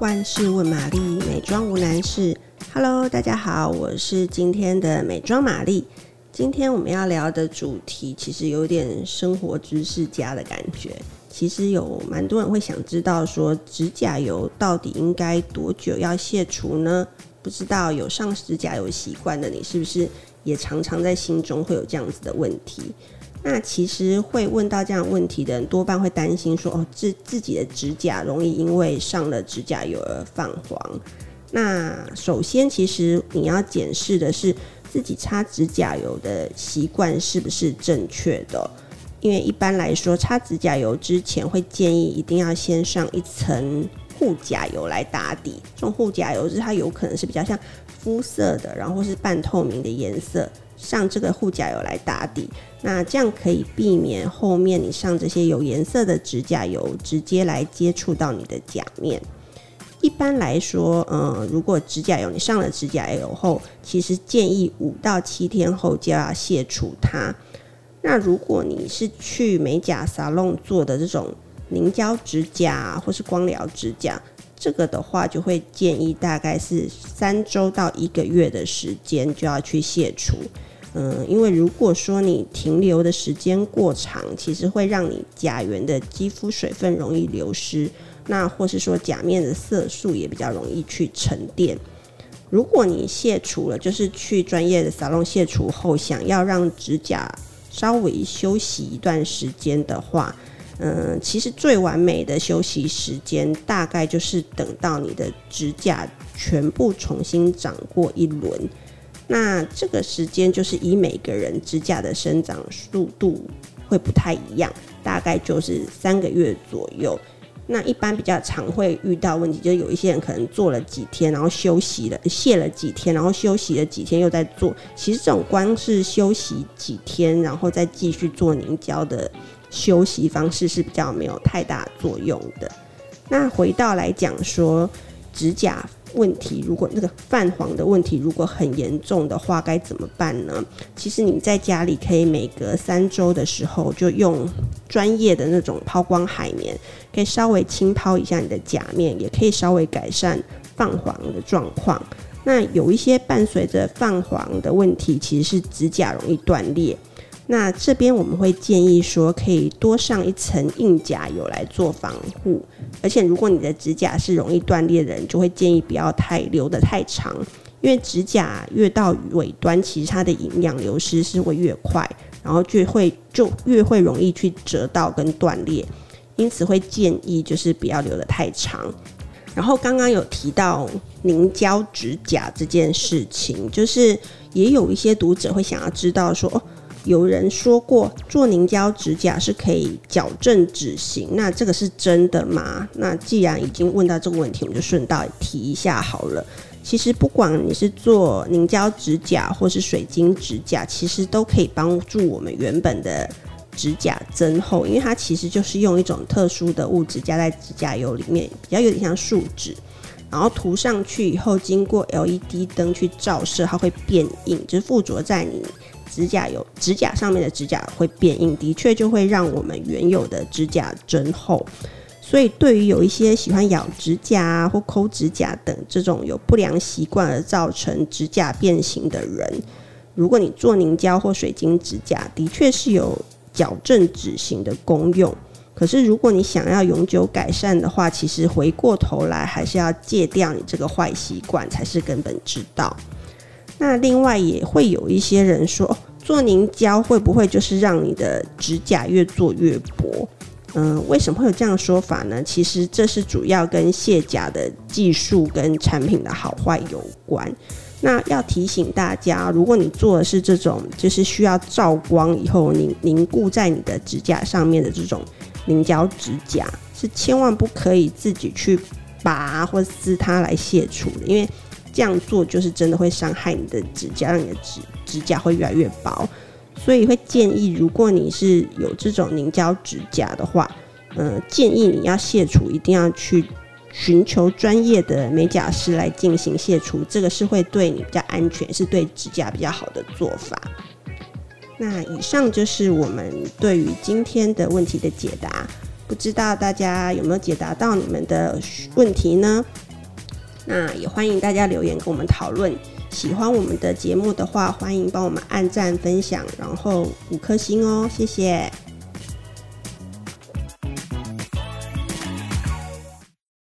[0.00, 2.34] 万事问玛丽，美妆无难事。
[2.72, 5.86] Hello，大家好，我是今天的美妆玛丽。
[6.32, 10.96] 今天我们要聊的主题其实有点生活知识家的感觉。
[11.28, 17.06] 其实有蛮多人会想知道说，指甲油到底应该多久要卸除呢？
[17.42, 20.08] 不知道有上指甲油习惯的你，是不是
[20.44, 22.92] 也常常在心中会有这样子的问题？
[23.42, 31.00] 那其实会问到这样问题的人，多半会担心说：“哦，自自己的指甲容易因为上了指甲油而泛黄。”
[31.50, 34.54] 那首先，其实你要检视的是
[34.92, 38.70] 自己擦指甲油的习惯是不是正确的。
[39.20, 43.88] 因为一般来说，擦指甲油之前会建议一定要先上一层
[44.20, 45.60] 护甲油来打底。
[45.74, 50.46] 这种护甲油是它有可能是比较像肤色的，然后是半透明的颜色。
[50.76, 52.48] 上这个护甲油来打底，
[52.80, 59.20] 那这样可以避免后面你上这些有颜色的指甲油直接来接触到你的甲面。
[60.00, 67.34] 一般来说，嗯，如果指甲油你上了指甲油后，其实建议五到七天后就要卸除它。
[68.00, 71.34] 那如果你是去美甲沙龙做的这种
[71.70, 74.20] 凝胶指甲或是光疗指甲，
[74.56, 80.36] 这个的话就会建议大概是三周到一个月的时间就要去卸除。
[80.92, 87.88] 嗯，因为如果说你停留的时间过长，其实会让你甲缘的肌肤水分容易流失，
[88.26, 91.78] 那或是说甲面的色素也比较容易去沉淀。
[92.50, 97.32] 如果你卸除了，就是去专业的沙龙卸除后，想要让指甲
[97.70, 100.34] 稍微休息一段时间的话，
[100.80, 108.68] 嗯，其实最完美的休息时间大概就是等到你的指甲全部重新长过一轮。
[109.28, 113.44] 那这个时间就是以每个人指甲的生长速度
[113.86, 114.72] 会不太一样，
[115.04, 117.18] 大概就是三个月左右。
[117.66, 124.74] 那一般比较常会遇到问题，就是有一些人可能做了几天，然后休息了，卸了几天，然后休息了几天又在做。
[124.96, 129.30] 其实这种光是休息几天，然后再继续做凝胶的
[129.70, 132.70] 休息方式是比较没有太大作用的。
[133.28, 134.88] 那回到来讲说
[135.32, 135.88] 指甲。
[136.14, 140.52] 问题，如果那个泛黄的问题如果很严重的话，该怎么办呢？
[140.96, 144.44] 其实你在家里可以每隔三周的时候，就用
[144.88, 146.76] 专业的那种抛光海绵，
[147.14, 150.36] 可以稍微轻抛一下你的甲面，也可以稍微改善
[150.74, 152.04] 泛黄的状况。
[152.42, 156.98] 那有一些伴随着泛黄的问题，其实是指甲容易断裂。
[157.50, 162.64] 那这边我们会建议说，可以多上一层硬甲油来做防护。
[163.02, 167.34] 而且，如果你的指甲是容易断裂的人，就会建议不要太留得太长，
[167.80, 172.08] 因为指甲越到尾端，其实它的营养流失是会越快，
[172.40, 175.84] 然后就会就越会容易去折到跟断裂。
[176.36, 178.94] 因此，会建议就是不要留得太长。
[179.56, 180.88] 然后刚刚有提到
[181.22, 184.16] 凝胶指甲这件事情，就是
[184.52, 186.62] 也有一些读者会想要知道说，哦。
[187.04, 192.88] 有人说过做凝胶指甲是可以矫正指型，那这个是真的吗？
[192.94, 196.44] 那既然已经问到这个问题，我们就顺道提一下好了。
[196.82, 203.28] 其实不管你是做凝胶指甲或是水晶指甲，其实都可以帮助我们原本的
[203.76, 209.74] 指甲增厚，因为它其实就是用一种特殊的物质加在指甲油里面，比较有点像树脂，
[210.30, 215.62] 然后涂上去以后，经过 LED 灯去照射，它会变硬，就是附着在你。
[216.12, 221.64] 指甲油，指甲上面的指甲会变硬，的确就会让我们原有的指甲增厚。
[222.20, 229.62] 所以，对于有一些喜欢咬指甲或抠指甲等这种有不良习惯而造成指甲变形的人，
[230.16, 233.16] 如果你做凝胶或水晶指甲，的确是有
[233.52, 235.32] 矫正指型的功用。
[235.74, 242.94] 可是，如果你想要永久改善的话，其实回过头来还是要戒掉你这个坏习惯才是根本之道。
[243.78, 250.28] 那另外也会有一些人说，做凝胶会不会就是让你的指甲越做越薄？
[250.74, 252.42] 嗯，为什么会有这样的说法呢？
[252.42, 257.50] 其实这是主要跟卸甲的技术跟产品的好坏有关。
[258.02, 265.20] 那要提醒大家，如果你做的是这种就是需要照光以后凝凝固在你的指甲上面的这种
[265.66, 268.78] 凝胶指甲，是千万不可以自己去
[269.22, 271.48] 拔或撕它来卸除的，因为。
[271.92, 276.26] 这样做就是真的会伤害你的指甲，让你的指指甲会越来越薄，
[276.76, 280.70] 所以会建议，如果你是有这种凝胶指甲的话，
[281.16, 283.44] 呃，建议你要卸除，一定要去
[283.92, 290.56] 寻求专业的美甲师来进行卸除，这个是会对你比较安全，是对指甲比较好的做法。
[291.82, 295.66] 那以上就是我们对于今天的问题的解答，
[296.06, 298.60] 不知道大家有没有解答到你们的
[298.96, 299.64] 问题呢？
[300.66, 302.76] 那也欢迎大家留言跟我们讨论。
[303.08, 308.70] 喜欢我们的节目的话，欢迎帮我们按赞、分享，然后五颗星哦，谢谢。